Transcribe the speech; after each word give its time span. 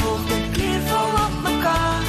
volg 0.00 0.28
dit 0.28 0.46
kleurvol 0.52 1.18
op 1.24 1.34
mekaar. 1.42 2.06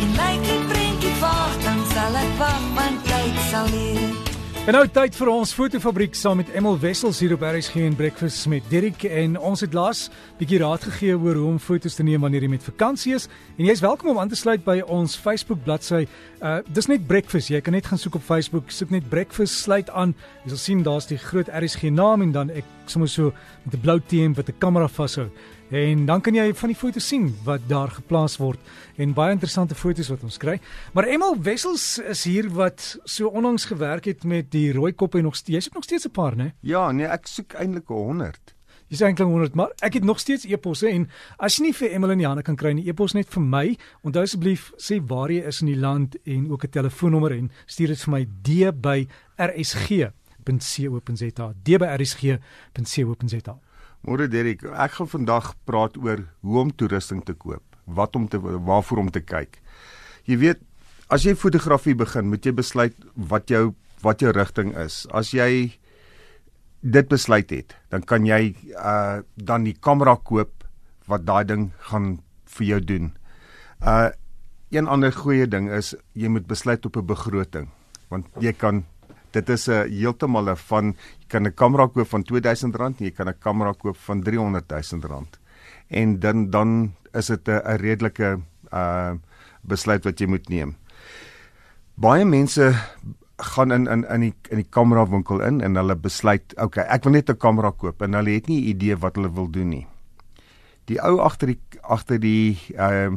En 0.00 0.10
lyk 0.18 0.42
die 0.48 0.60
prentjie 0.72 1.14
vaag, 1.20 1.56
dan 1.62 1.80
sal 1.94 2.20
ek 2.24 2.36
wag 2.38 2.68
want 2.76 3.08
tyd 3.08 3.40
sal 3.50 3.72
leer. 3.72 4.30
En 4.62 4.76
nou 4.76 4.84
tyd 4.94 5.16
vir 5.18 5.28
ons 5.32 5.52
fotofabriek 5.58 6.14
saam 6.14 6.38
met 6.38 6.50
Emil 6.54 6.76
Wessels 6.78 7.18
hier 7.18 7.32
op 7.34 7.42
RSG 7.42 7.80
en 7.82 7.96
Breakfast 7.98 8.46
met 8.46 8.62
Dirk 8.70 9.02
en 9.08 9.34
ons 9.34 9.64
het 9.64 9.72
laas 9.74 10.04
bietjie 10.38 10.60
raad 10.62 10.84
gegee 10.86 11.16
oor 11.16 11.40
hoe 11.40 11.48
om 11.48 11.58
fotos 11.58 11.98
te 11.98 12.06
neem 12.06 12.22
wanneer 12.22 12.46
jy 12.46 12.50
met 12.52 12.68
vakansie 12.68 13.16
is 13.16 13.26
en 13.56 13.64
jy's 13.66 13.82
welkom 13.82 14.12
om 14.12 14.20
aan 14.22 14.30
te 14.30 14.38
sluit 14.38 14.62
by 14.62 14.76
ons 14.86 15.16
Facebook 15.18 15.64
bladsy. 15.66 16.04
Uh 16.38 16.60
dis 16.70 16.86
net 16.86 17.08
Breakfast. 17.10 17.50
Jy 17.50 17.58
kan 17.58 17.74
net 17.74 17.90
gaan 17.90 17.98
soek 17.98 18.20
op 18.20 18.22
Facebook, 18.22 18.70
soek 18.70 18.94
net 18.94 19.08
Breakfast 19.10 19.64
sluit 19.64 19.90
aan. 19.90 20.14
Jy 20.44 20.54
sal 20.54 20.62
sien 20.68 20.86
daar's 20.86 21.10
die 21.10 21.18
groot 21.18 21.50
RSG 21.50 21.90
naam 21.90 22.22
en 22.22 22.30
dan 22.38 22.54
ek 22.54 22.68
sommer 22.86 23.10
so 23.10 23.34
met 23.64 23.74
'n 23.74 23.82
blou 23.82 23.98
T-em 23.98 24.34
wat 24.38 24.46
'n 24.46 24.58
kamera 24.62 24.86
vashou. 24.86 25.26
En 25.72 26.04
dan 26.04 26.20
kan 26.20 26.34
jy 26.36 26.50
van 26.52 26.68
die 26.68 26.76
foto's 26.76 27.06
sien 27.08 27.30
wat 27.46 27.62
daar 27.64 27.88
geplaas 27.88 28.36
word 28.36 28.60
en 29.00 29.14
baie 29.16 29.32
interessante 29.32 29.74
foto's 29.74 30.10
wat 30.12 30.20
ons 30.28 30.36
kry. 30.36 30.58
Maar 30.92 31.08
Emil 31.08 31.38
Wessels 31.40 31.96
is 32.12 32.24
hier 32.28 32.50
wat 32.52 32.98
so 33.08 33.32
onlangs 33.32 33.64
gewerk 33.70 34.04
het 34.04 34.26
met 34.28 34.50
die 34.52 34.72
rooi 34.76 34.92
kop 34.92 35.16
en 35.16 35.24
nog 35.24 35.36
steeds 35.36 35.70
ook 35.70 35.80
nog 35.80 35.84
steeds 35.88 36.04
'n 36.04 36.10
paar, 36.10 36.36
né? 36.36 36.52
Ja, 36.60 36.92
nee, 36.92 37.06
ek 37.06 37.26
soek 37.26 37.52
eintlik 37.52 37.88
100. 37.88 38.54
Jy 38.88 38.96
sê 38.96 39.04
eintlik 39.04 39.28
100, 39.28 39.54
maar 39.54 39.72
ek 39.78 39.92
het 39.92 40.04
nog 40.04 40.18
steeds 40.20 40.44
e-posse 40.44 40.88
en 40.88 41.08
as 41.38 41.56
jy 41.56 41.62
nie 41.62 41.74
vir 41.74 41.90
Emil 41.90 42.10
in 42.10 42.18
die 42.18 42.26
hande 42.26 42.42
kan 42.42 42.56
kry 42.56 42.72
nie, 42.72 42.88
e-pos 42.88 43.12
net 43.12 43.28
vir 43.28 43.42
my. 43.42 43.76
Onthou 44.02 44.22
asseblief 44.22 44.72
sê 44.76 45.00
waar 45.06 45.30
jy 45.30 45.46
is 45.46 45.60
in 45.60 45.66
die 45.66 45.80
land 45.80 46.16
en 46.24 46.50
ook 46.50 46.64
'n 46.64 46.70
telefoonnommer 46.70 47.32
en 47.32 47.50
stuur 47.66 47.86
dit 47.86 48.00
vir 48.00 48.12
my 48.12 48.26
d 48.42 48.72
by 48.80 49.08
rsg.co.za. 49.38 50.12
d 51.62 51.78
by 51.78 51.86
rsg.co.za. 51.86 53.71
Môre 54.02 54.26
Derek, 54.26 54.64
ek 54.66 54.96
gaan 54.98 55.10
vandag 55.10 55.52
praat 55.68 55.94
oor 56.00 56.24
hoe 56.42 56.58
om 56.58 56.70
toerusting 56.74 57.20
te 57.22 57.36
koop, 57.38 57.62
wat 57.86 58.16
om 58.18 58.26
te 58.26 58.40
waarvoor 58.42 59.04
om 59.04 59.10
te 59.14 59.22
kyk. 59.22 59.60
Jy 60.26 60.38
weet, 60.42 60.64
as 61.12 61.22
jy 61.26 61.36
fotografie 61.38 61.94
begin, 61.94 62.26
moet 62.30 62.42
jy 62.42 62.54
besluit 62.56 62.96
wat 63.14 63.50
jou 63.52 63.70
wat 64.02 64.18
jou 64.18 64.32
rigting 64.34 64.72
is. 64.74 65.04
As 65.14 65.30
jy 65.30 65.78
dit 66.82 67.06
besluit 67.06 67.52
het, 67.54 67.76
dan 67.94 68.02
kan 68.02 68.26
jy 68.26 68.56
uh 68.74 69.22
dan 69.38 69.68
die 69.68 69.76
kamera 69.78 70.16
koop 70.18 70.66
wat 71.06 71.22
daai 71.22 71.46
ding 71.46 71.68
gaan 71.86 72.16
vir 72.58 72.66
jou 72.66 72.80
doen. 72.82 73.12
Uh 73.78 74.10
een 74.72 74.88
ander 74.88 75.12
goeie 75.12 75.46
ding 75.46 75.70
is 75.70 75.94
jy 76.18 76.32
moet 76.32 76.48
besluit 76.50 76.86
op 76.86 76.96
'n 76.96 77.06
begroting 77.06 77.68
want 78.08 78.26
jy 78.40 78.52
kan 78.52 78.84
dit 79.32 79.48
is 79.48 79.68
'n 79.68 79.72
uh, 79.72 79.82
heeltemal 79.88 80.50
'n 80.50 80.56
van 80.56 80.86
jy 81.20 81.26
kan 81.28 81.46
'n 81.46 81.54
kamera 81.54 81.86
koop 81.88 82.08
van 82.08 82.22
R2000 82.22 82.80
en 82.80 82.94
jy 82.98 83.10
kan 83.10 83.28
'n 83.28 83.38
kamera 83.38 83.72
koop 83.72 83.96
van 83.96 84.22
R300 84.22 84.66
000. 85.00 85.26
En 85.88 86.18
dan 86.18 86.50
dan 86.50 86.94
is 87.12 87.26
dit 87.26 87.48
'n 87.48 87.60
'n 87.64 87.76
redelike 87.76 88.40
uh 88.72 89.14
besluit 89.62 90.04
wat 90.04 90.18
jy 90.18 90.26
moet 90.26 90.48
neem. 90.48 90.76
Baie 91.94 92.24
mense 92.24 92.74
gaan 93.36 93.72
in 93.72 93.86
in 93.86 94.04
in 94.08 94.20
die 94.20 94.34
in 94.50 94.56
die 94.56 94.70
kamera 94.70 95.06
winkel 95.06 95.40
in 95.40 95.60
en 95.60 95.76
hulle 95.76 95.96
besluit, 95.96 96.54
okay, 96.56 96.84
ek 96.84 97.04
wil 97.04 97.12
net 97.12 97.30
'n 97.30 97.36
kamera 97.36 97.70
koop 97.70 98.02
en 98.02 98.14
hulle 98.14 98.30
het 98.30 98.48
nie 98.48 98.60
'n 98.60 98.68
idee 98.68 98.96
wat 98.96 99.16
hulle 99.16 99.32
wil 99.32 99.50
doen 99.50 99.68
nie. 99.68 99.86
Die 100.84 101.00
ou 101.00 101.20
agter 101.20 101.46
die 101.46 101.60
agter 101.82 102.18
die 102.18 102.58
uh 102.78 103.10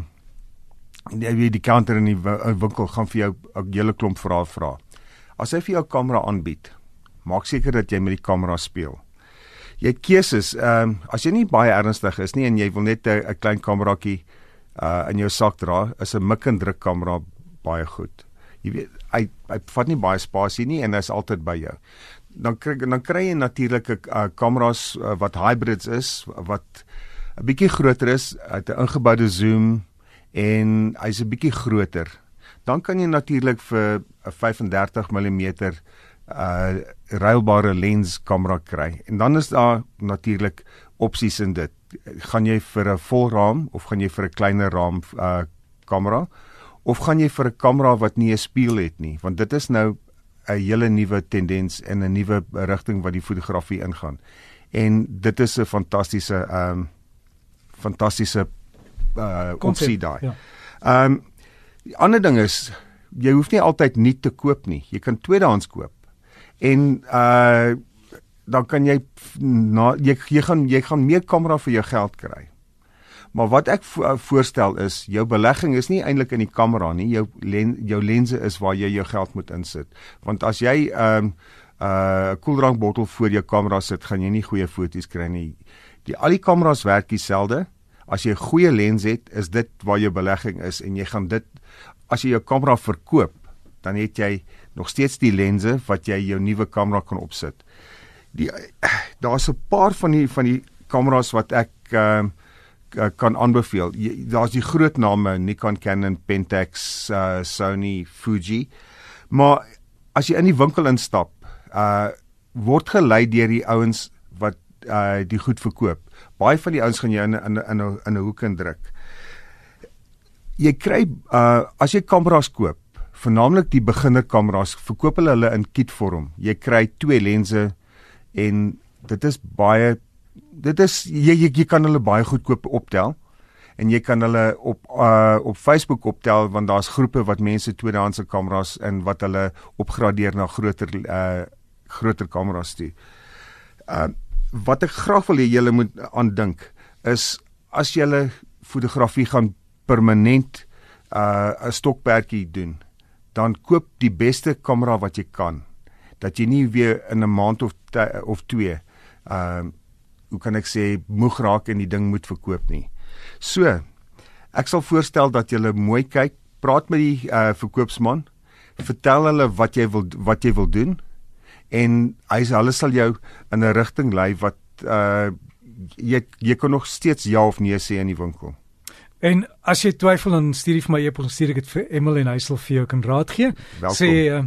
die 1.11 1.49
die 1.49 1.61
counter 1.61 1.97
in 1.97 2.05
die 2.05 2.17
winkel 2.59 2.87
gaan 2.87 3.07
vir 3.07 3.19
jou 3.21 3.35
'n 3.55 3.73
hele 3.73 3.93
klomp 3.93 4.17
vrae 4.17 4.45
vra. 4.45 4.77
As 5.37 5.51
hy 5.51 5.59
vir 5.59 5.79
jou 5.79 5.83
kamera 5.83 6.21
aanbied, 6.23 6.71
maak 7.27 7.47
seker 7.49 7.75
dat 7.75 7.91
jy 7.91 7.99
met 7.99 8.15
die 8.15 8.23
kamera 8.23 8.55
speel. 8.57 8.95
Jy 9.83 9.91
het 9.91 10.01
keuses. 10.05 10.53
Ehm 10.55 10.95
um, 10.95 10.97
as 11.11 11.25
jy 11.25 11.33
nie 11.35 11.47
baie 11.49 11.73
ernstig 11.75 12.19
is 12.23 12.35
nie 12.35 12.45
en 12.47 12.57
jy 12.57 12.69
wil 12.71 12.87
net 12.87 13.07
'n 13.07 13.35
klein 13.39 13.59
kameraatjie 13.59 14.23
uh 14.81 15.07
in 15.11 15.19
jou 15.19 15.29
sak 15.29 15.57
dra, 15.57 15.93
is 15.99 16.15
'n 16.15 16.23
mik 16.27 16.47
en 16.47 16.59
druk 16.59 16.79
kamera 16.79 17.19
baie 17.63 17.85
goed. 17.85 18.25
Jy 18.63 18.71
weet 18.71 18.89
hy 19.13 19.29
hy 19.49 19.59
vat 19.67 19.87
nie 19.87 19.99
baie 19.99 20.19
spasie 20.19 20.65
nie 20.65 20.81
en 20.83 20.93
hy's 20.93 21.09
altyd 21.09 21.43
by 21.43 21.55
jou. 21.55 21.75
Dan 22.29 22.55
kry 22.55 22.75
dan 22.75 23.01
kry 23.01 23.27
jy 23.27 23.35
natuurlike 23.35 23.99
uh, 24.09 24.27
kameras 24.35 24.95
uh, 24.95 25.15
wat 25.19 25.35
hybrids 25.35 25.87
is 25.87 26.25
wat 26.27 26.85
'n 27.37 27.45
bietjie 27.45 27.69
groter 27.69 28.07
is, 28.07 28.35
het 28.49 28.69
'n 28.69 28.79
ingeboude 28.79 29.29
zoom 29.29 29.83
en 30.33 30.95
hy's 31.01 31.21
'n 31.21 31.29
bietjie 31.29 31.51
groter 31.51 32.07
dan 32.65 32.81
kan 32.81 32.99
jy 32.99 33.07
natuurlik 33.07 33.61
vir 33.61 34.01
'n 34.25 34.31
35 34.31 35.11
mm 35.11 35.53
uh 36.25 36.81
reilbare 37.07 37.73
lens 37.73 38.17
kamera 38.23 38.57
kry. 38.57 39.01
En 39.05 39.17
dan 39.17 39.37
is 39.37 39.49
daar 39.49 39.83
natuurlik 39.97 40.63
opsies 40.97 41.39
in 41.39 41.53
dit. 41.53 41.71
Gaan 42.31 42.45
jy 42.45 42.59
vir 42.59 42.93
'n 42.93 42.97
volraam 42.97 43.67
of 43.71 43.83
gaan 43.83 43.99
jy 43.99 44.09
vir 44.09 44.25
'n 44.25 44.33
kleiner 44.33 44.71
raam 44.71 45.01
uh 45.17 45.43
kamera 45.85 46.27
of 46.83 46.97
gaan 46.97 47.19
jy 47.19 47.29
vir 47.29 47.45
'n 47.45 47.57
kamera 47.57 47.97
wat 47.97 48.17
nie 48.17 48.31
'n 48.31 48.37
spieël 48.37 48.77
het 48.77 48.99
nie, 48.99 49.17
want 49.21 49.37
dit 49.37 49.53
is 49.53 49.69
nou 49.69 49.97
'n 50.47 50.59
hele 50.59 50.89
nuwe 50.89 51.27
tendens 51.27 51.81
en 51.81 52.03
'n 52.03 52.11
nuwe 52.13 52.43
rigting 52.51 53.03
wat 53.03 53.13
die 53.13 53.21
fotografie 53.21 53.81
ingaan. 53.81 54.19
En 54.71 55.05
dit 55.09 55.39
is 55.39 55.57
'n 55.57 55.65
fantastiese 55.65 56.47
um 56.51 56.89
fantastiese 57.69 58.47
uh 59.17 59.53
opsie 59.59 59.97
daai. 59.97 60.19
Ja. 60.21 60.33
Um 61.05 61.23
Die 61.85 61.97
ander 62.01 62.21
ding 62.21 62.39
is 62.41 62.71
jy 63.21 63.35
hoef 63.37 63.51
nie 63.53 63.61
altyd 63.61 63.99
nuut 64.01 64.23
te 64.25 64.31
koop 64.33 64.65
nie. 64.67 64.81
Jy 64.89 64.99
kan 65.05 65.19
tweedehands 65.21 65.69
koop. 65.71 65.93
En 66.59 67.03
uh 67.05 67.75
dan 68.45 68.61
kan 68.69 68.85
jy 68.85 68.99
na 69.41 69.95
jy, 69.97 70.13
jy 70.29 70.41
gaan 70.45 70.67
jy 70.69 70.83
gaan 70.85 71.01
meer 71.01 71.23
kamera 71.25 71.55
vir 71.57 71.79
jou 71.79 71.83
geld 71.89 72.17
kry. 72.21 72.43
Maar 73.33 73.47
wat 73.49 73.71
ek 73.73 73.83
vo 73.89 74.11
voorstel 74.27 74.77
is 74.83 74.99
jou 75.09 75.25
belegging 75.25 75.73
is 75.75 75.89
nie 75.89 76.03
eintlik 76.05 76.35
in 76.37 76.43
die 76.43 76.51
kamera 76.59 76.91
nie. 76.93 77.07
Jou 77.09 77.25
len, 77.41 77.73
jou 77.89 77.97
lense 78.05 78.37
is 78.37 78.59
waar 78.61 78.77
jy 78.77 78.91
jou 78.93 79.05
geld 79.09 79.33
moet 79.33 79.49
insit. 79.51 79.89
Want 80.21 80.45
as 80.45 80.61
jy 80.61 80.91
'n 80.93 80.93
um, 80.93 81.33
uh 81.81 82.35
koeldrankbottel 82.39 83.05
voor 83.05 83.29
jou 83.29 83.41
kamera 83.41 83.81
sit, 83.81 84.05
gaan 84.05 84.21
jy 84.21 84.29
nie 84.29 84.45
goeie 84.45 84.67
foto's 84.67 85.07
kry 85.07 85.27
nie. 85.27 85.57
Die 86.05 86.17
al 86.17 86.29
die 86.29 86.39
kameras 86.39 86.85
werk 86.85 87.09
dieselfde. 87.09 87.65
As 88.07 88.23
jy 88.23 88.31
'n 88.31 88.45
goeie 88.49 88.71
lens 88.71 89.03
het, 89.03 89.29
is 89.31 89.49
dit 89.49 89.69
waar 89.83 89.99
jou 89.99 90.11
belegging 90.11 90.61
is 90.61 90.81
en 90.81 90.95
jy 90.95 91.05
gaan 91.05 91.27
dit 91.27 91.45
as 92.09 92.21
jy 92.21 92.29
jou 92.29 92.39
kamera 92.39 92.77
verkoop, 92.77 93.33
dan 93.81 93.95
het 93.95 94.17
jy 94.17 94.43
nog 94.75 94.89
steeds 94.89 95.17
die 95.17 95.31
lense 95.31 95.79
wat 95.87 96.07
jy 96.07 96.19
jou 96.19 96.39
nuwe 96.39 96.65
kamera 96.65 97.01
kan 97.01 97.17
opsit. 97.17 97.63
Die 98.31 98.49
daar's 99.23 99.49
'n 99.49 99.57
paar 99.69 99.93
van 99.93 100.11
die 100.11 100.27
van 100.27 100.45
die 100.45 100.63
kameras 100.87 101.31
wat 101.33 101.51
ek 101.51 101.71
ehm 101.91 102.25
uh, 102.95 103.09
kan 103.17 103.35
aanbeveel. 103.37 103.91
Daar's 104.31 104.51
die 104.51 104.61
groot 104.61 104.97
name 104.97 105.37
Nikon, 105.37 105.77
Canon, 105.77 106.17
Pentax, 106.25 107.09
uh, 107.09 107.43
Sony, 107.43 108.05
Fuji. 108.07 108.69
Maar 109.29 109.65
as 110.13 110.29
jy 110.29 110.37
in 110.39 110.45
die 110.45 110.55
winkel 110.55 110.87
instap, 110.87 111.31
uh 111.73 112.09
word 112.55 112.87
gelei 112.87 113.25
deur 113.27 113.51
die 113.51 113.65
ouens 113.67 114.09
wat 114.39 114.55
uh 114.87 115.25
die 115.27 115.39
goed 115.39 115.59
verkoop. 115.59 115.99
Baie 116.37 116.57
van 116.57 116.73
die 116.73 116.81
ouens 116.81 116.99
gaan 116.99 117.11
jou 117.11 117.23
in 117.23 117.33
in 117.33 117.57
in 117.57 117.81
'n 117.81 117.99
in 118.05 118.13
'n 118.13 118.23
hoek 118.23 118.41
indruk 118.41 118.91
jy 120.61 120.73
kry 120.79 121.03
uh 121.33 121.65
as 121.81 121.95
jy 121.95 122.01
kameras 122.07 122.49
koop, 122.53 122.79
vernaamlik 123.25 123.69
die 123.73 123.83
beginner 123.83 124.23
kameras, 124.23 124.75
verkoop 124.87 125.19
hulle 125.19 125.35
hulle 125.35 125.51
in 125.55 125.65
kit 125.75 125.91
vorm. 125.91 126.31
Jy 126.37 126.55
kry 126.59 126.85
twee 126.99 127.21
lense 127.23 127.69
en 128.35 128.65
dit 129.07 129.27
is 129.27 129.37
baie 129.37 129.95
dit 130.35 130.79
is 130.83 131.03
jy 131.05 131.35
jy, 131.35 131.51
jy 131.61 131.67
kan 131.69 131.85
hulle 131.87 132.01
baie 132.03 132.25
goedkoop 132.27 132.67
optel 132.67 133.15
en 133.79 133.91
jy 133.91 133.99
kan 133.99 134.23
hulle 134.23 134.45
op 134.57 134.79
uh 134.91 135.39
op 135.43 135.59
Facebook 135.59 136.07
optel 136.07 136.49
want 136.51 136.71
daar's 136.71 136.93
groepe 136.95 137.25
wat 137.27 137.43
mense 137.43 137.75
tweedehandse 137.75 138.25
kameras 138.25 138.77
en 138.79 139.03
wat 139.03 139.23
hulle 139.27 139.49
opgradeer 139.81 140.35
na 140.35 140.47
groter 140.47 140.91
uh 141.03 141.45
groter 141.99 142.27
kameras 142.27 142.75
toe. 142.75 142.91
Uh 143.87 144.09
wat 144.51 144.83
ek 144.83 144.91
graag 144.91 145.27
wil 145.27 145.41
hê 145.41 145.47
julle 145.49 145.71
moet 145.71 145.91
aandink 146.11 146.71
is 147.03 147.37
as 147.71 147.93
julle 147.95 148.29
fotografie 148.65 149.25
gaan 149.25 149.53
permanent 149.85 150.65
uh 151.11 151.53
'n 151.61 151.71
stokperdjie 151.71 152.51
doen, 152.51 152.81
dan 153.33 153.55
koop 153.55 153.87
die 153.99 154.09
beste 154.09 154.55
kamera 154.55 154.97
wat 154.97 155.17
jy 155.17 155.25
kan 155.31 155.63
dat 156.19 156.39
jy 156.39 156.45
nie 156.45 156.67
weer 156.67 157.03
in 157.11 157.23
'n 157.23 157.29
maand 157.29 157.61
of 157.61 157.73
of 158.23 158.45
2 158.47 158.79
uh 159.31 159.63
hoe 160.29 160.39
kan 160.39 160.55
ek 160.55 160.65
sê 160.65 161.01
moeg 161.07 161.39
raak 161.39 161.69
en 161.69 161.77
die 161.77 161.87
ding 161.87 162.09
moet 162.09 162.27
verkoop 162.27 162.69
nie. 162.69 162.89
So, 163.39 163.79
ek 164.53 164.67
sal 164.67 164.81
voorstel 164.81 165.31
dat 165.31 165.51
jy 165.51 165.71
mooi 165.71 166.03
kyk, 166.03 166.33
praat 166.59 166.89
met 166.89 166.99
die 166.99 167.29
uh 167.31 167.53
verkoopsman, 167.53 168.25
vertel 168.75 169.25
hulle 169.25 169.47
wat 169.55 169.77
jy 169.77 169.87
wil 169.87 170.03
wat 170.17 170.43
jy 170.43 170.53
wil 170.53 170.67
doen 170.67 170.99
en 171.69 172.15
hy 172.29 172.43
hulle 172.45 172.71
sal 172.71 172.91
jou 172.91 173.15
in 173.51 173.63
'n 173.63 173.73
rigting 173.73 174.13
lei 174.13 174.33
wat 174.35 174.57
uh 174.83 175.31
jy 175.97 176.21
jy 176.39 176.55
kan 176.55 176.71
nog 176.71 176.87
steeds 176.87 177.23
ja 177.23 177.47
of 177.47 177.59
nee 177.59 177.77
sê 177.79 177.99
in 177.99 178.07
die 178.07 178.15
winkel. 178.15 178.55
En 179.25 179.45
as 179.65 179.81
jy 179.81 179.93
twyfel 179.95 180.35
dan 180.35 180.49
stuur 180.53 180.81
vir 180.83 180.91
my 180.91 180.99
e-pos, 181.07 181.31
stuur 181.33 181.53
ek 181.53 181.61
dit 181.63 181.69
vir 181.71 181.85
Emil 181.97 182.19
en 182.21 182.27
hy 182.29 182.35
sal 182.43 182.59
vir 182.61 182.75
jou 182.75 182.83
kan 182.91 183.01
raad 183.01 183.31
gee. 183.33 183.53
Welkom. 183.79 183.95
Sê 183.97 184.09
uh, 184.29 184.41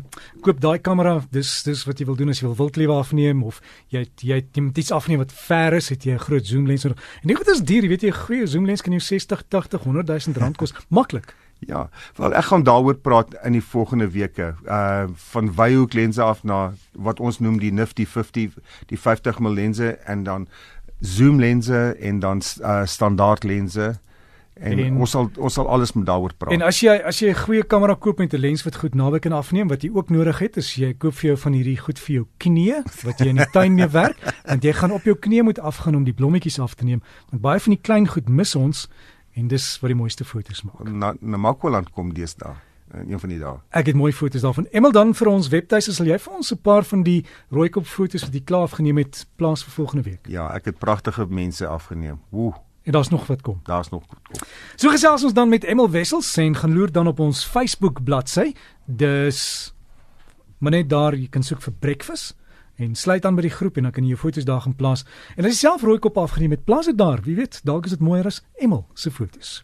koop 0.45 0.61
daai 0.63 0.79
kamera, 0.85 1.17
dis 1.35 1.51
dis 1.67 1.83
wat 1.89 1.99
jy 1.99 2.07
wil 2.07 2.19
doen 2.21 2.31
as 2.31 2.43
jy 2.43 2.47
wil 2.47 2.59
wildlewe 2.61 2.99
afneem 3.01 3.43
of 3.49 3.63
jy 3.95 4.05
jy 4.21 4.39
jy 4.45 4.63
moet 4.63 4.79
iets 4.79 4.93
afneem 4.95 5.25
wat 5.25 5.33
ver 5.33 5.79
is, 5.81 5.89
het 5.89 6.05
jy 6.05 6.15
'n 6.15 6.27
groot 6.27 6.47
zoom 6.47 6.67
lens 6.67 6.85
nodig. 6.85 7.01
En 7.23 7.29
die 7.33 7.37
goed 7.37 7.49
is 7.49 7.65
duur, 7.65 7.83
jy 7.83 7.89
weet 7.89 8.03
jy 8.07 8.13
'n 8.13 8.23
goeie 8.27 8.47
zoom 8.47 8.67
lens 8.67 8.83
kan 8.83 8.93
jou 8.93 9.01
60, 9.01 9.43
80, 9.49 9.83
100 9.83 10.07
000 10.07 10.39
rand 10.39 10.57
kos 10.61 10.75
maklik. 10.91 11.35
Ja, 11.67 11.89
wel 12.17 12.35
ek 12.35 12.45
gaan 12.45 12.63
daaroor 12.63 12.95
praat 12.95 13.35
in 13.45 13.53
die 13.53 13.65
volgende 13.65 14.11
weke. 14.11 14.55
Uh 14.65 15.05
van 15.33 15.55
wyhoek 15.55 15.93
lense 15.93 16.23
af 16.23 16.45
na 16.45 16.73
wat 16.93 17.21
ons 17.21 17.39
noem 17.39 17.59
die 17.59 17.73
Nifty 17.73 18.07
50, 18.07 18.55
die 18.87 18.99
50 18.99 19.39
mm 19.39 19.49
lense 19.55 19.91
en 20.07 20.23
dan 20.23 20.49
zoom 21.01 21.41
lense 21.41 21.97
en 22.01 22.19
dan 22.21 22.43
uh 22.63 22.85
standaard 22.87 23.45
lense. 23.45 23.99
En, 24.61 24.79
En- 24.79 24.97
ons 24.99 25.11
sal 25.11 25.31
ons 25.37 25.55
sal 25.55 25.69
alles 25.69 25.93
met 25.93 26.07
daaroor 26.07 26.33
praat. 26.35 26.53
En 26.53 26.63
as 26.67 26.81
jy 26.81 26.95
as 27.07 27.19
jy 27.19 27.29
'n 27.31 27.35
goeie 27.35 27.63
kamera 27.63 27.95
koop 27.95 28.19
met 28.19 28.33
'n 28.35 28.41
lens 28.41 28.63
wat 28.65 28.77
goed 28.77 28.95
naby 28.95 29.19
kan 29.19 29.33
afneem, 29.33 29.69
wat 29.69 29.83
jy 29.83 29.91
ook 29.95 30.11
nodig 30.11 30.39
het, 30.39 30.57
is 30.57 30.75
jy 30.75 30.95
koop 30.95 31.15
vir 31.15 31.27
jou 31.31 31.37
van 31.37 31.53
hierdie 31.53 31.77
goed 31.79 31.99
vir 31.99 32.15
jou 32.15 32.27
knie 32.39 32.75
wat 33.05 33.19
jy 33.19 33.27
in 33.27 33.37
die 33.37 33.51
tuin 33.57 33.75
mee 33.75 33.87
werk, 33.89 34.17
want 34.47 34.63
jy 34.65 34.73
gaan 34.73 34.91
op 34.93 35.03
jou 35.05 35.15
knie 35.17 35.43
moet 35.43 35.59
afgaan 35.59 35.95
om 35.95 36.05
die 36.05 36.13
blommetjies 36.15 36.59
af 36.59 36.75
te 36.75 36.85
neem, 36.85 37.03
want 37.31 37.43
baie 37.43 37.61
van 37.61 37.71
die 37.73 37.83
klein 37.83 38.07
goed 38.09 38.29
mis 38.29 38.55
ons 38.55 38.89
en 39.39 39.49
dis 39.49 39.67
wat 39.81 39.89
die 39.93 39.97
mooiste 39.99 40.25
foto's 40.25 40.63
maak. 40.67 40.89
na 40.91 41.15
Namakwaland 41.21 41.91
kom 41.95 42.11
deesdae. 42.15 42.55
uh, 42.95 43.01
Een 43.11 43.21
van 43.21 43.29
die 43.29 43.39
dae. 43.39 43.59
Ek 43.71 43.87
het 43.87 43.95
mooi 43.97 44.13
foto's 44.13 44.41
daarvan. 44.43 44.67
Emel 44.73 44.93
dan 44.93 45.15
vir 45.15 45.29
ons 45.29 45.49
webtuiste 45.53 45.93
sal 45.95 46.07
jy 46.07 46.19
vir 46.19 46.33
ons 46.35 46.53
'n 46.53 46.57
paar 46.63 46.83
van 46.85 47.03
die 47.03 47.25
rooikop 47.51 47.87
foto's 47.87 48.23
wat 48.25 48.33
jy 48.35 48.41
klaar 48.41 48.63
afgeneem 48.67 48.97
het 48.99 49.27
plaas 49.37 49.63
vir 49.65 49.73
volgende 49.73 50.03
week. 50.11 50.27
Ja, 50.27 50.49
ek 50.55 50.65
het 50.65 50.79
pragtige 50.79 51.27
mense 51.29 51.67
afgeneem. 51.67 52.19
Woe, 52.31 52.53
En 52.85 52.93
daar's 52.93 53.11
nog 53.11 53.27
wat 53.27 53.43
kom. 53.43 53.61
daar's 53.65 53.91
nog 53.91 54.03
goed 54.09 54.19
kom. 54.23 54.49
So 54.77 54.89
gesels 54.91 55.25
ons 55.25 55.33
dan 55.35 55.49
met 55.49 55.65
Emel 55.65 55.91
Wessels 55.91 56.37
en 56.37 56.55
gaan 56.57 56.73
loer 56.75 56.91
dan 56.93 57.07
op 57.07 57.21
ons 57.21 57.45
Facebook 57.45 58.03
bladsy. 58.05 58.55
Dis 58.87 59.73
maar 60.59 60.71
net 60.73 60.89
daar 60.89 61.15
jy 61.15 61.29
kan 61.29 61.43
soek 61.43 61.61
vir 61.63 61.73
breakfast 61.79 62.35
en 62.79 62.95
sluit 62.95 63.25
aan 63.27 63.39
by 63.39 63.45
die 63.49 63.55
groep 63.55 63.77
en 63.77 63.89
dan 63.89 63.95
kan 63.95 64.07
jy 64.07 64.15
jou 64.15 64.21
foto's 64.23 64.47
daar 64.49 64.63
gaan 64.65 64.77
plaas. 64.79 65.05
En 65.37 65.45
as 65.45 65.59
jy 65.59 65.67
self 65.67 65.83
rooi 65.83 65.99
kop 65.99 66.19
afgeneem 66.19 66.55
het, 66.57 66.65
plaas 66.65 66.87
dit 66.91 66.99
daar. 66.99 67.23
Wie 67.27 67.37
weet, 67.37 67.61
dalk 67.67 67.91
is 67.91 67.97
dit 67.97 68.05
mooier 68.05 68.31
as 68.31 68.43
Emel 68.63 68.87
se 68.95 69.11
foto's. 69.11 69.59